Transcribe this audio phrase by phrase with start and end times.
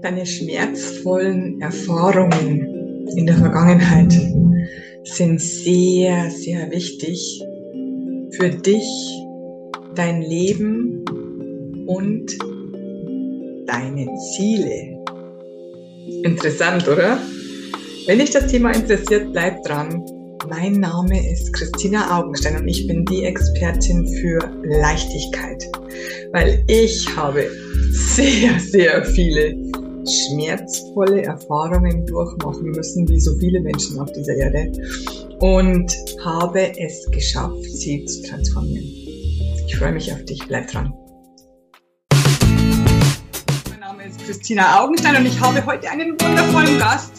[0.00, 4.12] Deine schmerzvollen Erfahrungen in der Vergangenheit
[5.02, 7.42] sind sehr, sehr wichtig
[8.30, 8.86] für dich,
[9.96, 11.04] dein Leben
[11.88, 12.26] und
[13.66, 14.06] deine
[14.36, 15.04] Ziele.
[16.22, 17.18] Interessant, oder?
[18.06, 20.00] Wenn dich das Thema interessiert, bleib dran.
[20.48, 25.64] Mein Name ist Christina Augenstein und ich bin die Expertin für Leichtigkeit,
[26.32, 27.50] weil ich habe
[27.90, 29.67] sehr, sehr viele
[30.08, 34.72] schmerzvolle Erfahrungen durchmachen müssen, wie so viele Menschen auf dieser Erde,
[35.40, 35.92] und
[36.24, 38.84] habe es geschafft, sie zu transformieren.
[39.66, 40.92] Ich freue mich auf dich, bleib dran.
[43.70, 47.17] Mein Name ist Christina Augenstein und ich habe heute einen wundervollen Gast.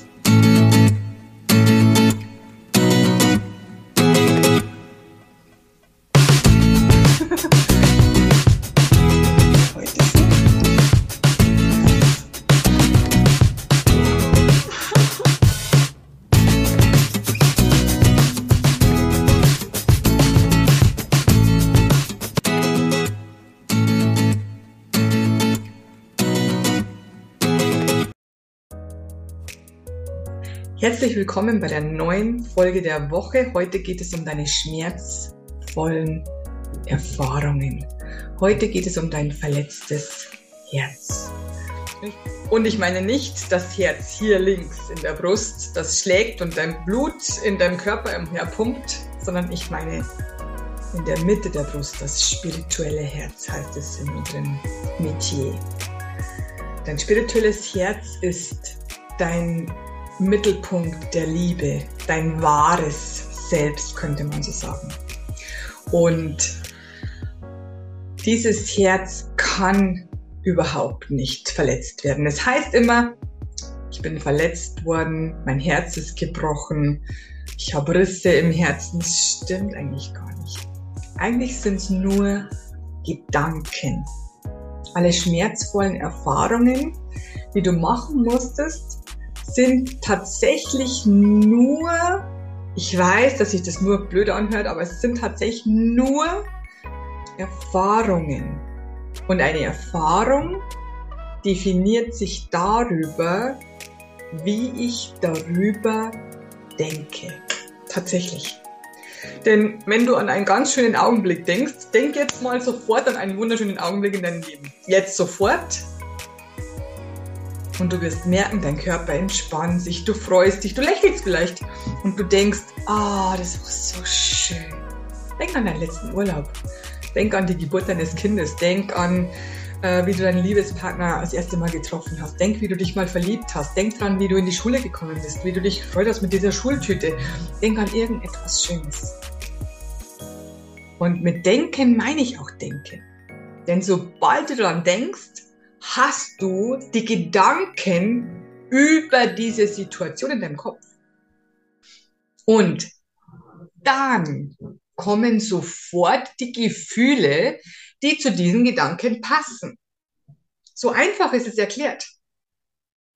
[30.82, 33.52] Herzlich willkommen bei der neuen Folge der Woche.
[33.54, 36.24] Heute geht es um deine schmerzvollen
[36.85, 37.85] Erfahrungen.
[38.40, 40.30] Heute geht es um dein verletztes
[40.72, 41.34] Herz.
[42.50, 46.85] Und ich meine nicht das Herz hier links in der Brust, das schlägt und dein
[46.85, 50.05] Blut in deinem Körper umherpumpt, sondern ich meine
[50.98, 54.57] in der Mitte der Brust, das spirituelle Herz heißt es in unserem
[54.98, 55.54] Metier.
[56.85, 58.77] Dein spirituelles Herz ist
[59.18, 59.70] dein
[60.20, 64.94] Mittelpunkt der Liebe, dein wahres Selbst, könnte man so sagen.
[65.91, 66.61] Und
[68.25, 70.07] dieses Herz kann
[70.44, 72.25] überhaupt nicht verletzt werden.
[72.28, 73.13] Es heißt immer,
[73.91, 77.03] ich bin verletzt worden, mein Herz ist gebrochen,
[77.57, 78.99] ich habe Risse im Herzen.
[78.99, 80.67] Das stimmt eigentlich gar nicht.
[81.17, 82.47] Eigentlich sind es nur
[83.05, 84.05] Gedanken.
[84.94, 86.94] Alle schmerzvollen Erfahrungen,
[87.53, 88.98] die du machen musstest,
[89.53, 91.89] sind tatsächlich nur,
[92.75, 96.45] ich weiß, dass sich das nur blöd anhört, aber es sind tatsächlich nur
[97.37, 98.59] Erfahrungen.
[99.27, 100.61] Und eine Erfahrung
[101.45, 103.57] definiert sich darüber,
[104.43, 106.11] wie ich darüber
[106.77, 107.33] denke.
[107.88, 108.59] Tatsächlich.
[109.45, 113.38] Denn wenn du an einen ganz schönen Augenblick denkst, denk jetzt mal sofort an einen
[113.38, 114.71] wunderschönen Augenblick in deinem Leben.
[114.88, 115.83] Jetzt sofort
[117.81, 121.62] und du wirst merken, dein Körper entspannt sich, du freust dich, du lächelst vielleicht
[122.03, 124.73] und du denkst, ah, oh, das war so schön.
[125.40, 126.50] Denk an deinen letzten Urlaub.
[127.16, 128.56] Denk an die Geburt deines Kindes.
[128.57, 129.28] Denk an,
[129.81, 132.39] äh, wie du deinen Liebespartner das erste Mal getroffen hast.
[132.39, 133.75] Denk, wie du dich mal verliebt hast.
[133.75, 136.34] Denk dran, wie du in die Schule gekommen bist, wie du dich gefreut hast mit
[136.34, 137.18] dieser Schultüte.
[137.62, 139.13] Denk an irgendetwas Schönes.
[141.00, 143.01] Und mit Denken meine ich auch Denken.
[143.68, 145.48] Denn sobald du daran denkst,
[145.81, 150.85] hast du die Gedanken über diese Situation in deinem Kopf.
[152.45, 152.90] Und
[153.75, 154.56] dann
[154.95, 157.59] kommen sofort die Gefühle,
[158.03, 159.78] die zu diesen Gedanken passen.
[160.73, 162.07] So einfach ist es erklärt.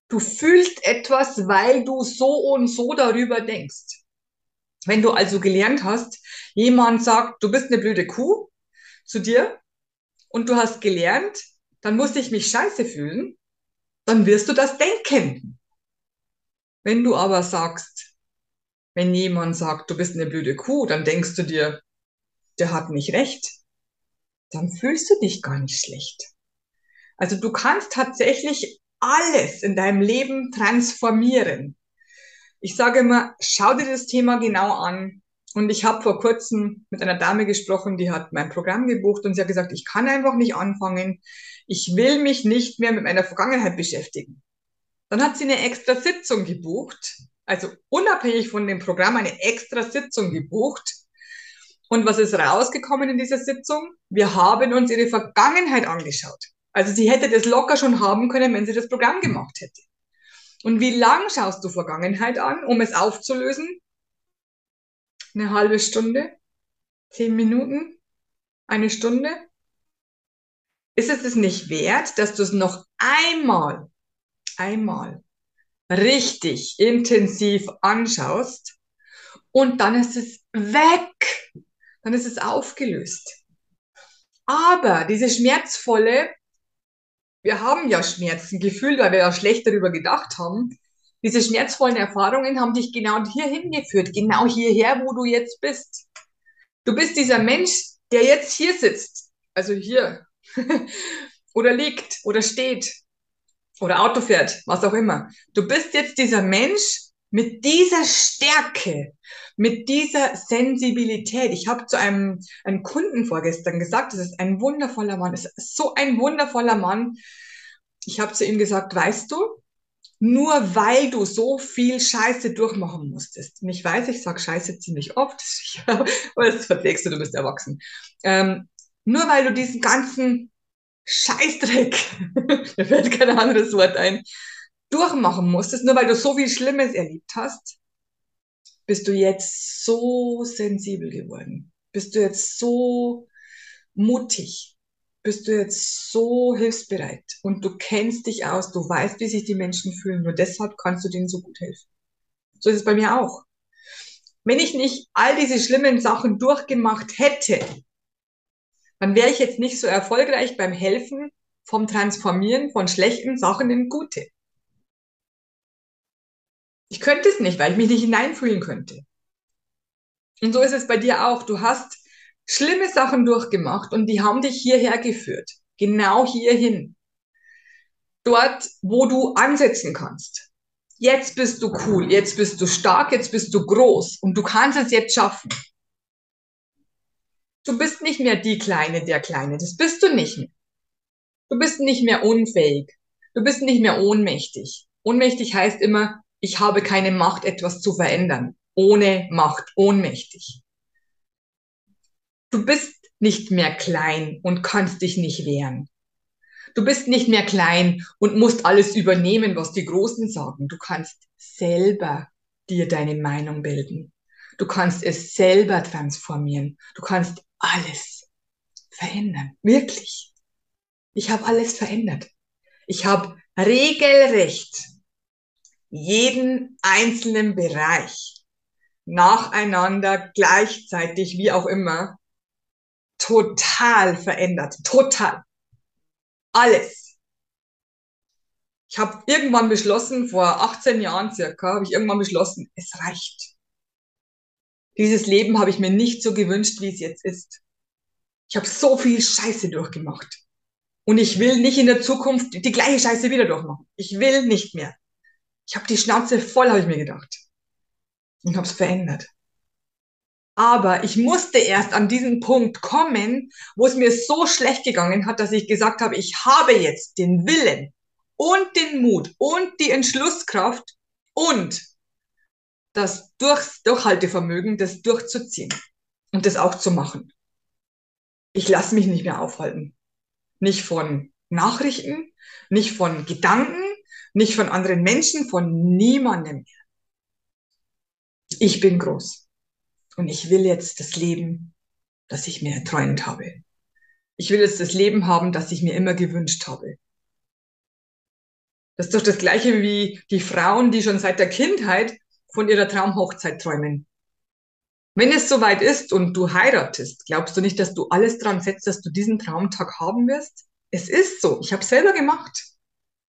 [0.09, 4.03] Du fühlst etwas, weil du so und so darüber denkst.
[4.85, 6.19] Wenn du also gelernt hast,
[6.53, 8.49] jemand sagt, du bist eine blöde Kuh
[9.05, 9.59] zu dir
[10.29, 11.39] und du hast gelernt,
[11.83, 13.37] dann musste ich mich scheiße fühlen,
[14.05, 15.59] dann wirst du das denken.
[16.83, 18.15] Wenn du aber sagst,
[18.95, 21.81] wenn jemand sagt, du bist eine blöde Kuh, dann denkst du dir,
[22.59, 23.49] der hat nicht recht,
[24.51, 26.21] dann fühlst du dich gar nicht schlecht.
[27.17, 31.75] Also du kannst tatsächlich alles in deinem Leben transformieren.
[32.61, 35.22] Ich sage immer, schau dir das Thema genau an.
[35.53, 39.35] Und ich habe vor kurzem mit einer Dame gesprochen, die hat mein Programm gebucht und
[39.35, 41.21] sie hat gesagt, ich kann einfach nicht anfangen
[41.67, 44.41] ich will mich nicht mehr mit meiner Vergangenheit beschäftigen.
[45.09, 50.31] Dann hat sie eine extra Sitzung gebucht, also unabhängig von dem Programm eine extra Sitzung
[50.31, 50.95] gebucht.
[51.89, 53.93] Und was ist rausgekommen in dieser Sitzung?
[54.09, 56.43] Wir haben uns ihre Vergangenheit angeschaut.
[56.71, 59.81] Also sie hätte das locker schon haben können, wenn sie das Programm gemacht hätte.
[60.63, 63.67] Und wie lang schaust du Vergangenheit an, um es aufzulösen?
[65.35, 66.37] Eine halbe Stunde?
[67.09, 67.97] Zehn Minuten?
[68.67, 69.29] Eine Stunde?
[70.95, 73.89] ist es es nicht wert, dass du es noch einmal,
[74.57, 75.23] einmal
[75.89, 78.77] richtig intensiv anschaust
[79.51, 81.11] und dann ist es weg,
[82.03, 83.43] dann ist es aufgelöst.
[84.45, 86.29] Aber diese schmerzvolle
[87.45, 90.79] wir haben ja Schmerzen gefühlt, weil wir ja schlecht darüber gedacht haben.
[91.23, 96.07] Diese schmerzvollen Erfahrungen haben dich genau hierhin geführt, genau hierher, wo du jetzt bist.
[96.83, 97.71] Du bist dieser Mensch,
[98.11, 100.25] der jetzt hier sitzt, also hier,
[101.53, 102.93] oder liegt, oder steht,
[103.79, 105.29] oder Auto fährt, was auch immer.
[105.53, 106.99] Du bist jetzt dieser Mensch
[107.31, 109.13] mit dieser Stärke,
[109.55, 111.51] mit dieser Sensibilität.
[111.51, 115.75] Ich habe zu einem, einem Kunden vorgestern gesagt, das ist ein wundervoller Mann, es ist
[115.75, 117.15] so ein wundervoller Mann.
[118.05, 119.62] Ich habe zu ihm gesagt, weißt du,
[120.23, 123.61] nur weil du so viel Scheiße durchmachen musstest.
[123.61, 125.41] Und ich weiß, ich sage Scheiße ziemlich oft,
[125.85, 126.05] aber
[126.49, 127.77] das verträgst du, du bist erwachsen.
[128.23, 128.69] Ähm,
[129.03, 130.49] nur weil du diesen ganzen
[131.03, 131.97] Scheißdreck,
[132.77, 134.23] mir fällt kein anderes Wort ein,
[134.89, 137.79] durchmachen musstest, nur weil du so viel Schlimmes erlebt hast,
[138.85, 141.73] bist du jetzt so sensibel geworden.
[141.91, 143.27] Bist du jetzt so
[143.93, 144.72] mutig.
[145.23, 147.23] Bist du jetzt so hilfsbereit.
[147.41, 148.71] Und du kennst dich aus.
[148.71, 150.23] Du weißt, wie sich die Menschen fühlen.
[150.23, 151.87] Nur deshalb kannst du denen so gut helfen.
[152.59, 153.43] So ist es bei mir auch.
[154.43, 157.59] Wenn ich nicht all diese schlimmen Sachen durchgemacht hätte,
[158.99, 161.31] dann wäre ich jetzt nicht so erfolgreich beim Helfen
[161.65, 164.27] vom Transformieren von schlechten Sachen in gute.
[166.89, 169.01] Ich könnte es nicht, weil ich mich nicht hineinfühlen könnte.
[170.41, 171.43] Und so ist es bei dir auch.
[171.43, 172.02] Du hast
[172.45, 175.49] schlimme Sachen durchgemacht und die haben dich hierher geführt.
[175.77, 176.95] Genau hierhin.
[178.23, 180.51] Dort, wo du ansetzen kannst.
[180.97, 184.77] Jetzt bist du cool, jetzt bist du stark, jetzt bist du groß und du kannst
[184.77, 185.49] es jetzt schaffen.
[187.65, 189.57] Du bist nicht mehr die Kleine, der Kleine.
[189.57, 190.49] Das bist du nicht mehr.
[191.49, 192.89] Du bist nicht mehr unfähig.
[193.33, 194.85] Du bist nicht mehr ohnmächtig.
[195.03, 198.55] Ohnmächtig heißt immer, ich habe keine Macht, etwas zu verändern.
[198.75, 200.62] Ohne Macht, ohnmächtig.
[202.53, 205.89] Du bist nicht mehr klein und kannst dich nicht wehren.
[206.75, 210.67] Du bist nicht mehr klein und musst alles übernehmen, was die Großen sagen.
[210.67, 212.27] Du kannst selber
[212.69, 214.13] dir deine Meinung bilden.
[214.59, 216.77] Du kannst es selber transformieren.
[216.93, 218.29] Du kannst alles
[218.91, 219.57] verändern.
[219.63, 220.31] Wirklich.
[221.15, 222.27] Ich habe alles verändert.
[222.85, 224.79] Ich habe regelrecht
[225.89, 228.43] jeden einzelnen Bereich
[229.05, 232.19] nacheinander, gleichzeitig, wie auch immer,
[233.25, 234.75] total verändert.
[234.83, 235.43] Total.
[236.51, 237.17] Alles.
[238.89, 243.55] Ich habe irgendwann beschlossen, vor 18 Jahren circa, habe ich irgendwann beschlossen, es reicht.
[244.97, 247.61] Dieses Leben habe ich mir nicht so gewünscht, wie es jetzt ist.
[248.49, 250.43] Ich habe so viel Scheiße durchgemacht.
[251.05, 253.87] Und ich will nicht in der Zukunft die gleiche Scheiße wieder durchmachen.
[253.95, 254.95] Ich will nicht mehr.
[255.67, 257.35] Ich habe die Schnauze voll, habe ich mir gedacht.
[258.43, 259.25] Und habe es verändert.
[260.55, 265.39] Aber ich musste erst an diesen Punkt kommen, wo es mir so schlecht gegangen hat,
[265.39, 267.91] dass ich gesagt habe, ich habe jetzt den Willen
[268.35, 270.95] und den Mut und die Entschlusskraft
[271.33, 271.81] und
[272.93, 275.73] das Durch Durchhaltevermögen, das durchzuziehen
[276.31, 277.33] und das auch zu machen.
[278.53, 279.95] Ich lasse mich nicht mehr aufhalten.
[280.59, 282.31] Nicht von Nachrichten,
[282.69, 283.83] nicht von Gedanken,
[284.33, 286.83] nicht von anderen Menschen, von niemandem mehr.
[288.59, 289.43] Ich bin groß
[290.17, 291.73] und ich will jetzt das Leben,
[292.27, 293.63] das ich mir erträumt habe.
[294.37, 296.95] Ich will jetzt das Leben haben, das ich mir immer gewünscht habe.
[298.97, 302.17] Das ist doch das Gleiche wie die Frauen, die schon seit der Kindheit
[302.53, 304.07] von ihrer Traumhochzeit träumen.
[305.15, 308.87] Wenn es soweit ist und du heiratest, glaubst du nicht, dass du alles dran setzt,
[308.87, 310.65] dass du diesen Traumtag haben wirst?
[310.89, 311.59] Es ist so.
[311.61, 312.63] Ich habe selber gemacht.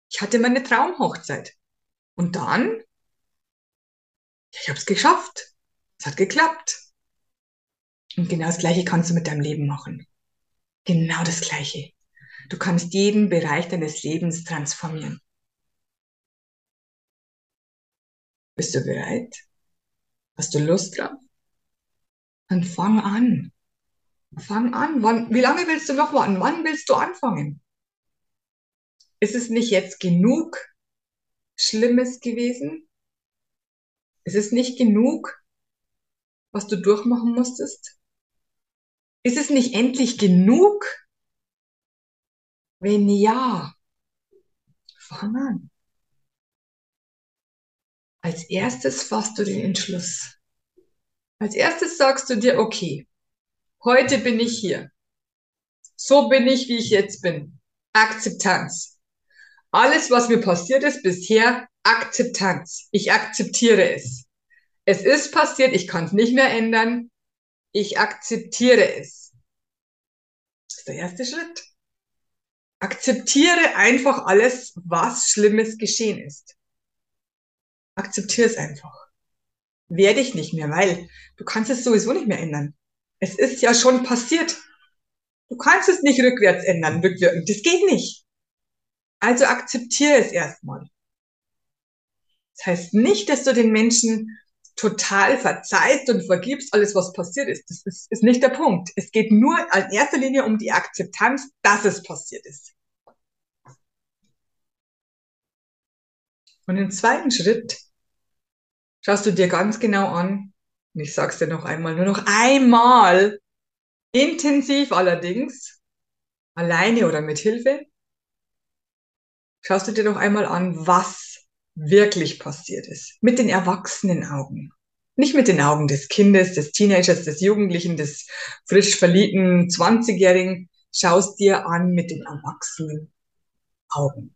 [0.09, 1.53] Ich hatte meine Traumhochzeit.
[2.15, 2.81] Und dann,
[4.51, 5.52] ich habe es geschafft.
[5.99, 6.79] Es hat geklappt.
[8.17, 10.05] Und genau das Gleiche kannst du mit deinem Leben machen.
[10.85, 11.91] Genau das Gleiche.
[12.49, 15.19] Du kannst jeden Bereich deines Lebens transformieren.
[18.55, 19.35] Bist du bereit?
[20.37, 21.17] Hast du Lust drauf?
[22.49, 23.51] Dann fang an.
[24.37, 25.01] Fang an.
[25.01, 26.39] Wann, wie lange willst du noch warten?
[26.39, 27.61] Wann willst du anfangen?
[29.19, 30.57] Ist es nicht jetzt genug
[31.55, 32.87] Schlimmes gewesen?
[34.25, 35.42] Ist es nicht genug,
[36.53, 37.99] was du durchmachen musstest?
[39.23, 40.85] Ist es nicht endlich genug?
[42.79, 43.73] Wenn ja,
[44.99, 45.69] fang an.
[48.21, 50.37] Als erstes fasst du den Entschluss.
[51.39, 53.07] Als erstes sagst du dir, okay,
[53.83, 54.91] heute bin ich hier.
[55.95, 57.59] So bin ich, wie ich jetzt bin.
[57.93, 58.99] Akzeptanz.
[59.71, 62.87] Alles, was mir passiert ist bisher, Akzeptanz.
[62.91, 64.22] Ich akzeptiere es.
[64.85, 67.09] Es ist passiert, ich kann es nicht mehr ändern.
[67.71, 69.33] Ich akzeptiere es.
[70.67, 71.63] Das ist der erste Schritt.
[72.79, 76.55] Akzeptiere einfach alles, was Schlimmes geschehen ist.
[77.95, 79.07] Akzeptiere es einfach.
[79.87, 82.75] Werde ich nicht mehr, weil du kannst es sowieso nicht mehr ändern.
[83.19, 84.57] Es ist ja schon passiert.
[85.49, 87.47] Du kannst es nicht rückwärts ändern, rückwirkend.
[87.49, 88.25] Das geht nicht.
[89.19, 90.89] Also akzeptiere es erstmal.
[92.57, 94.37] Das heißt nicht, dass du den Menschen
[94.75, 97.69] total verzeihst und vergibst alles, was passiert ist.
[97.69, 98.91] Das ist, ist nicht der Punkt.
[98.95, 102.73] Es geht nur in erster Linie um die Akzeptanz, dass es passiert ist.
[106.65, 107.77] Und im zweiten Schritt
[109.01, 110.53] schaust du dir ganz genau an,
[110.93, 113.39] und ich sag's dir noch einmal, nur noch einmal,
[114.13, 115.81] intensiv allerdings,
[116.55, 117.85] alleine oder mit Hilfe,
[119.61, 121.32] schaust du dir noch einmal an, was
[121.75, 123.17] wirklich passiert ist.
[123.21, 124.71] Mit den erwachsenen Augen.
[125.15, 128.27] Nicht mit den Augen des Kindes, des Teenagers, des Jugendlichen, des
[128.65, 130.69] frisch verliebten 20-Jährigen.
[130.91, 133.11] Schaust dir an mit den erwachsenen
[133.89, 134.35] Augen.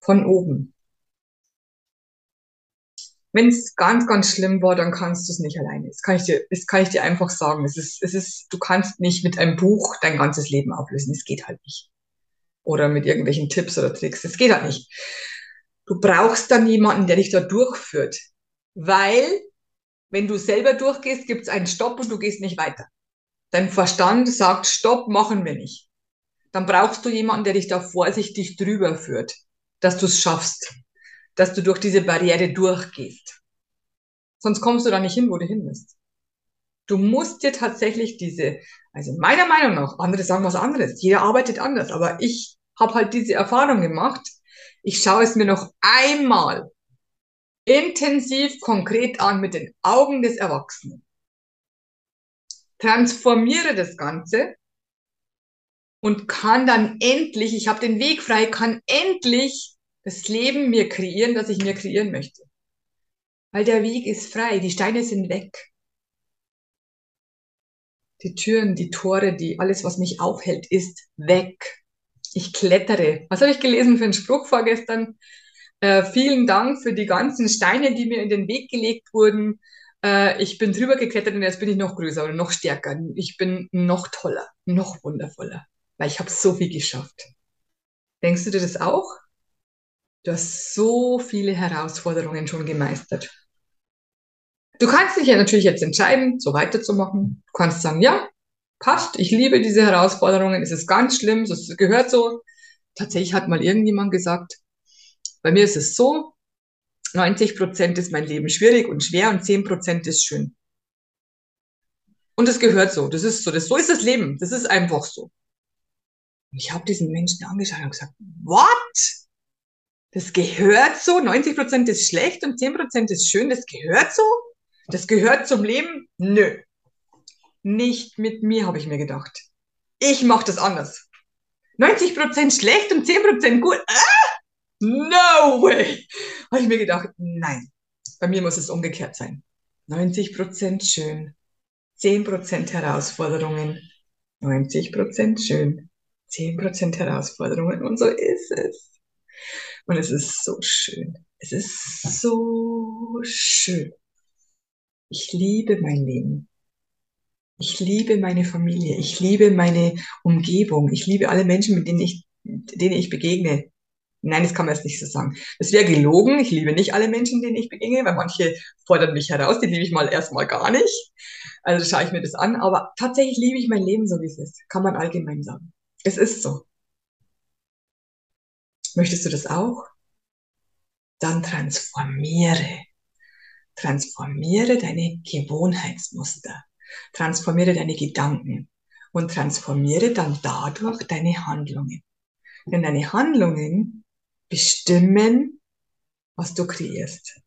[0.00, 0.72] Von oben.
[3.32, 5.88] Wenn es ganz, ganz schlimm war, dann kannst du es nicht alleine.
[5.88, 7.64] Das kann ich dir, das kann ich dir einfach sagen.
[7.64, 11.12] Es ist, es ist, du kannst nicht mit einem Buch dein ganzes Leben auflösen.
[11.12, 11.90] Es geht halt nicht.
[12.62, 14.24] Oder mit irgendwelchen Tipps oder Tricks.
[14.24, 14.88] Es geht halt nicht.
[15.86, 18.18] Du brauchst dann jemanden, der dich da durchführt.
[18.74, 19.24] Weil,
[20.10, 22.86] wenn du selber durchgehst, gibt es einen Stopp und du gehst nicht weiter.
[23.50, 25.88] Dein Verstand sagt, Stopp, machen wir nicht.
[26.52, 29.34] Dann brauchst du jemanden, der dich da vorsichtig drüber führt,
[29.80, 30.74] dass du es schaffst,
[31.34, 33.40] dass du durch diese Barriere durchgehst.
[34.38, 35.96] Sonst kommst du da nicht hin, wo du hin willst.
[36.86, 38.58] Du musst dir tatsächlich diese,
[38.92, 43.12] also meiner Meinung nach, andere sagen was anderes, jeder arbeitet anders, aber ich habe halt
[43.12, 44.35] diese Erfahrung gemacht,
[44.86, 46.70] ich schaue es mir noch einmal
[47.64, 51.04] intensiv konkret an mit den Augen des Erwachsenen.
[52.78, 54.54] Transformiere das Ganze
[55.98, 59.74] und kann dann endlich, ich habe den Weg frei, kann endlich
[60.04, 62.44] das Leben mir kreieren, das ich mir kreieren möchte.
[63.50, 65.72] Weil der Weg ist frei, die Steine sind weg.
[68.22, 71.85] Die Türen, die Tore, die alles, was mich aufhält, ist weg
[72.36, 73.26] ich klettere.
[73.30, 75.18] Was habe ich gelesen für einen Spruch vorgestern?
[75.80, 79.60] Äh, vielen Dank für die ganzen Steine, die mir in den Weg gelegt wurden.
[80.04, 82.96] Äh, ich bin drüber geklettert und jetzt bin ich noch größer oder noch stärker.
[83.14, 85.64] Ich bin noch toller, noch wundervoller,
[85.96, 87.24] weil ich habe so viel geschafft.
[88.22, 89.10] Denkst du dir das auch?
[90.24, 93.30] Du hast so viele Herausforderungen schon gemeistert.
[94.78, 97.42] Du kannst dich ja natürlich jetzt entscheiden, so weiterzumachen.
[97.46, 98.25] Du kannst sagen, ja,
[98.78, 99.18] passt.
[99.18, 100.62] Ich liebe diese Herausforderungen.
[100.62, 101.42] Es ist ganz schlimm.
[101.42, 102.42] Es gehört so.
[102.94, 104.56] Tatsächlich hat mal irgendjemand gesagt,
[105.42, 106.34] bei mir ist es so,
[107.12, 110.56] 90 Prozent ist mein Leben schwierig und schwer und 10 Prozent ist schön.
[112.34, 113.08] Und das gehört so.
[113.08, 113.50] Das ist so.
[113.50, 114.38] Das, so ist das Leben.
[114.38, 115.30] Das ist einfach so.
[116.52, 118.68] Und ich habe diesen Menschen angeschaut und gesagt, what?
[120.12, 121.20] Das gehört so?
[121.20, 123.50] 90 Prozent ist schlecht und 10 Prozent ist schön.
[123.50, 124.22] Das gehört so?
[124.88, 126.08] Das gehört zum Leben?
[126.18, 126.58] Nö
[127.66, 129.42] nicht mit mir, habe ich mir gedacht.
[129.98, 131.08] Ich mache das anders.
[131.78, 133.78] 90% schlecht und 10% gut.
[133.88, 134.38] Ah!
[134.80, 136.06] No way!
[136.50, 137.70] Habe ich mir gedacht, nein,
[138.20, 139.42] bei mir muss es umgekehrt sein.
[139.88, 141.34] 90% schön,
[141.98, 143.80] 10% Herausforderungen,
[144.40, 145.90] 90% schön,
[146.30, 149.00] 10% Herausforderungen und so ist es.
[149.86, 151.14] Und es ist so schön.
[151.38, 153.92] Es ist so schön.
[155.08, 156.48] Ich liebe mein Leben.
[157.58, 158.96] Ich liebe meine Familie.
[158.98, 160.92] Ich liebe meine Umgebung.
[160.92, 163.70] Ich liebe alle Menschen, mit denen ich, denen ich begegne.
[164.22, 165.36] Nein, das kann man jetzt nicht so sagen.
[165.58, 166.38] Das wäre gelogen.
[166.38, 169.60] Ich liebe nicht alle Menschen, denen ich begegne, weil manche fordern mich heraus.
[169.60, 171.12] Die liebe ich mal erstmal gar nicht.
[171.62, 172.56] Also schaue ich mir das an.
[172.56, 174.60] Aber tatsächlich liebe ich mein Leben so, wie es ist.
[174.68, 175.72] Kann man allgemein sagen.
[176.04, 176.62] Es ist so.
[178.96, 179.84] Möchtest du das auch?
[181.20, 182.84] Dann transformiere.
[183.76, 186.65] Transformiere deine Gewohnheitsmuster.
[187.12, 188.68] Transformiere deine Gedanken
[189.16, 192.02] und transformiere dann dadurch deine Handlungen.
[192.66, 194.04] Denn deine Handlungen
[194.50, 195.62] bestimmen,
[196.36, 197.40] was du kreierst.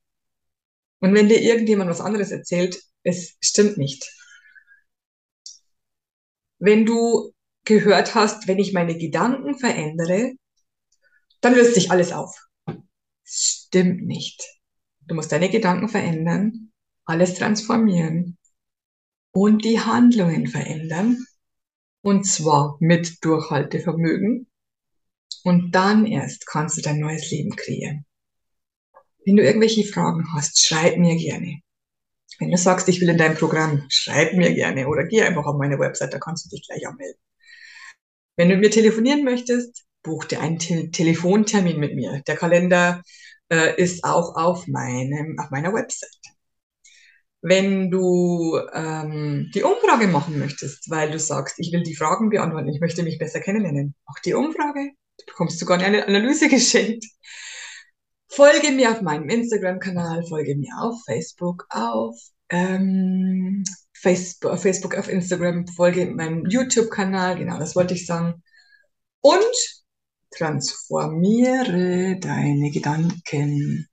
[0.99, 4.11] Und wenn dir irgendjemand was anderes erzählt, es stimmt nicht.
[6.57, 7.33] Wenn du
[7.65, 10.33] gehört hast, wenn ich meine Gedanken verändere,
[11.39, 12.35] dann löst sich alles auf.
[13.23, 14.43] Stimmt nicht.
[15.01, 16.71] Du musst deine Gedanken verändern,
[17.05, 18.38] alles transformieren
[19.31, 21.25] und die Handlungen verändern.
[22.01, 24.47] Und zwar mit Durchhaltevermögen.
[25.43, 28.05] Und dann erst kannst du dein neues Leben kreieren.
[29.25, 31.61] Wenn du irgendwelche Fragen hast, schreib mir gerne.
[32.39, 35.57] Wenn du sagst, ich will in dein Programm, schreib mir gerne oder geh einfach auf
[35.57, 37.19] meine Website, da kannst du dich gleich anmelden.
[38.37, 42.21] Wenn du mit mir telefonieren möchtest, buch dir einen Te Telefontermin mit mir.
[42.25, 43.03] Der Kalender
[43.49, 46.09] äh, ist auch auf, meinem, auf meiner Website.
[47.41, 52.67] Wenn du ähm, die Umfrage machen möchtest, weil du sagst, ich will die Fragen beantworten,
[52.67, 57.05] ich möchte mich besser kennenlernen, auch die Umfrage, du bekommst sogar eine Analyse geschenkt.
[58.27, 62.15] Folge mir auf meinem Instagram-Kanal, folge mir auf Facebook, auf
[62.49, 68.43] ähm, Facebook, auf Facebook, auf Instagram, folge meinem YouTube-Kanal, genau, das wollte ich sagen.
[69.21, 69.43] Und
[70.31, 73.88] transformiere deine Gedanken.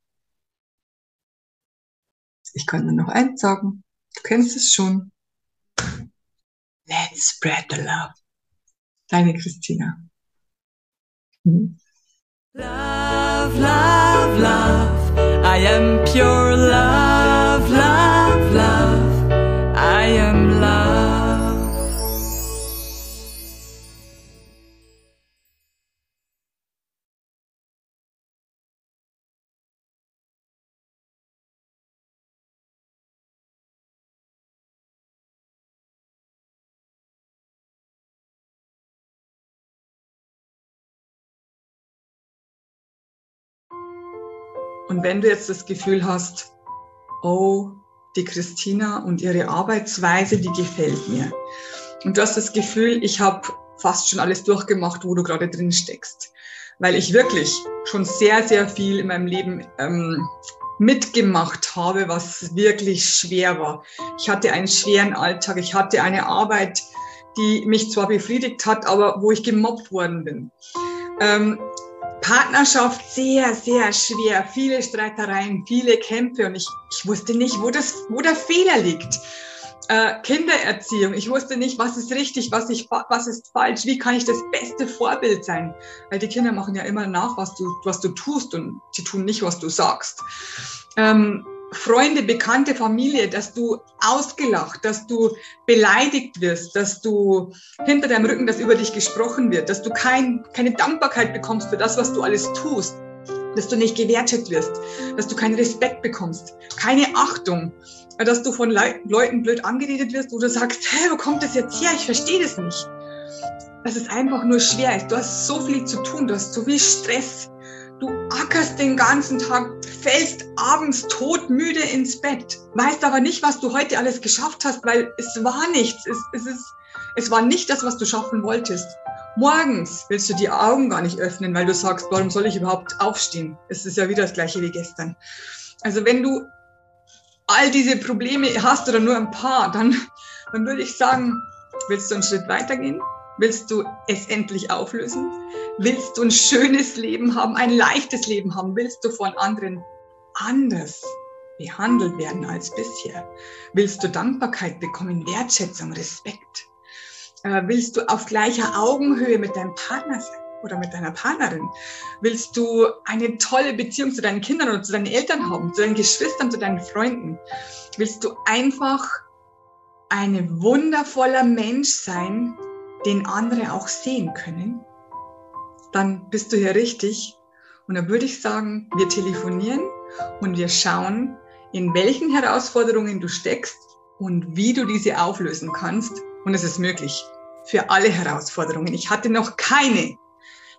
[2.57, 3.85] Ich kann nur noch eins sagen,
[4.15, 5.13] du kennst es schon.
[6.87, 8.15] Let's spread the love.
[9.09, 9.99] Deine Christina.
[11.45, 11.79] Mhm.
[12.55, 15.45] Love, love, love.
[15.45, 17.26] I am pure love,
[44.89, 46.53] Und wenn du jetzt das Gefühl hast,
[47.23, 47.71] oh,
[48.17, 51.33] die Christina und ihre Arbeitsweise, die gefällt mir.
[52.05, 55.73] Und du hast das Gefühl, ich habe fast schon alles durchgemacht, wo du gerade drin
[55.73, 56.33] steckst.
[56.79, 57.53] Weil ich wirklich
[57.85, 60.27] schon sehr, sehr viel in meinem Leben ähm,
[60.79, 63.85] mitgemacht habe, was wirklich schwer war.
[64.19, 66.83] Ich hatte einen schweren Alltag, ich hatte eine Arbeit,
[67.37, 70.51] die mich zwar befriedigt hat, aber wo ich gemobbt worden bin.
[71.21, 71.59] Ähm,
[72.27, 77.95] Partnerschaft sehr, sehr schwer, viele Streitereien, viele Kämpfe und ich, ich wusste nicht, wo, das,
[78.09, 79.21] wo der Fehler liegt.
[79.87, 84.17] Äh, Kindererziehung, ich wusste nicht, was ist richtig, was, ich, was ist falsch, wie kann
[84.17, 85.73] ich das beste Vorbild sein.
[86.11, 89.25] Weil die Kinder machen ja immer nach, was du, was du tust und sie tun
[89.25, 90.21] nicht, was du sagst.
[90.97, 95.31] Ähm, Freunde, Bekannte, Familie, dass du ausgelacht, dass du
[95.67, 97.53] beleidigt wirst, dass du
[97.85, 101.77] hinter deinem Rücken, dass über dich gesprochen wird, dass du kein, keine Dankbarkeit bekommst für
[101.77, 102.97] das, was du alles tust,
[103.57, 104.73] dass du nicht gewertet wirst,
[105.17, 107.73] dass du keinen Respekt bekommst, keine Achtung,
[108.19, 111.83] dass du von Le Leuten blöd angeredet wirst, du sagst, hä, wo kommt das jetzt
[111.83, 111.91] her?
[111.95, 112.89] Ich verstehe das nicht.
[113.85, 115.11] Dass es einfach nur schwer ist.
[115.11, 117.51] Du hast so viel zu tun, du hast so viel Stress
[117.99, 119.71] Du ackerst den ganzen Tag,
[120.03, 125.13] fällst abends todmüde ins Bett, weißt aber nicht, was du heute alles geschafft hast, weil
[125.19, 126.07] es war nichts.
[126.07, 126.65] Es, es, ist,
[127.17, 128.87] es war nicht das, was du schaffen wolltest.
[129.37, 133.01] Morgens willst du die Augen gar nicht öffnen, weil du sagst, warum soll ich überhaupt
[133.01, 133.59] aufstehen?
[133.69, 135.17] Es ist ja wieder das gleiche wie gestern.
[135.83, 136.47] Also wenn du
[137.47, 139.95] all diese Probleme hast oder nur ein paar, dann,
[140.53, 141.35] dann würde ich sagen,
[141.89, 143.01] willst du einen Schritt weitergehen?
[143.39, 145.31] Willst du es endlich auflösen?
[145.79, 148.75] Willst du ein schönes Leben haben, ein leichtes Leben haben?
[148.75, 149.85] Willst du von anderen
[150.35, 151.03] anders
[151.59, 153.29] behandelt werden als bisher?
[153.75, 156.67] Willst du Dankbarkeit bekommen, Wertschätzung, Respekt?
[157.43, 161.69] Äh, willst du auf gleicher Augenhöhe mit deinem Partner sein oder mit deiner Partnerin?
[162.23, 165.95] Willst du eine tolle Beziehung zu deinen Kindern oder zu deinen Eltern haben, zu deinen
[165.95, 167.39] Geschwistern, zu deinen Freunden?
[167.99, 169.07] Willst du einfach
[170.09, 172.57] ein wundervoller Mensch sein,
[173.05, 174.85] den andere auch sehen können?
[175.97, 177.37] dann bist du hier richtig.
[177.89, 179.81] Und dann würde ich sagen, wir telefonieren
[180.41, 181.37] und wir schauen,
[181.73, 183.79] in welchen Herausforderungen du steckst
[184.19, 186.23] und wie du diese auflösen kannst.
[186.45, 187.25] Und es ist möglich
[187.65, 188.93] für alle Herausforderungen.
[188.93, 190.17] Ich hatte noch keine.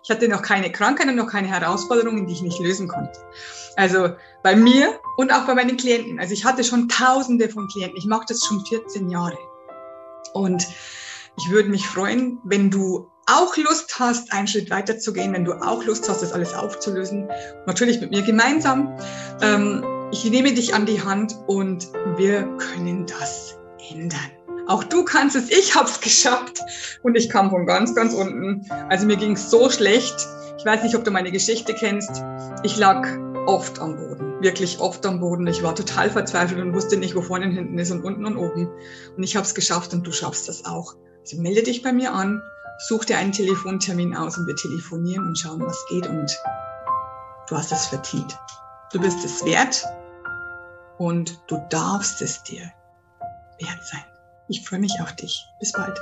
[0.04, 3.18] Ich hatte noch keine Krankheit und noch keine Herausforderungen, die ich nicht lösen konnte.
[3.76, 4.10] Also
[4.42, 6.20] bei mir und auch bei meinen Klienten.
[6.20, 7.98] Also ich hatte schon tausende von Klienten.
[7.98, 9.38] Ich mache das schon 14 Jahre.
[10.32, 10.66] Und
[11.38, 15.44] ich würde mich freuen, wenn du auch Lust hast, einen Schritt weiter zu gehen, wenn
[15.44, 17.28] du auch Lust hast, das alles aufzulösen,
[17.66, 18.96] natürlich mit mir gemeinsam.
[19.40, 23.56] Ähm, ich nehme dich an die Hand und wir können das
[23.90, 24.32] ändern.
[24.66, 26.60] Auch du kannst es, ich habe es geschafft
[27.02, 28.66] und ich kam von ganz, ganz unten.
[28.88, 30.16] Also mir ging es so schlecht.
[30.58, 32.22] Ich weiß nicht, ob du meine Geschichte kennst.
[32.64, 33.06] Ich lag
[33.46, 35.46] oft am Boden, wirklich oft am Boden.
[35.46, 38.36] Ich war total verzweifelt und wusste nicht, wo vorne und hinten ist und unten und
[38.36, 38.68] oben.
[39.16, 40.96] Und ich habe es geschafft und du schaffst das auch.
[41.20, 42.42] Also melde dich bei mir an
[42.78, 46.38] such dir einen Telefontermin aus und wir telefonieren und schauen, was geht und
[47.48, 48.38] du hast es verdient.
[48.92, 49.84] Du bist es wert
[50.96, 52.70] und du darfst es dir
[53.60, 54.04] wert sein.
[54.48, 55.44] Ich freue mich auf dich.
[55.60, 55.98] Bis bald.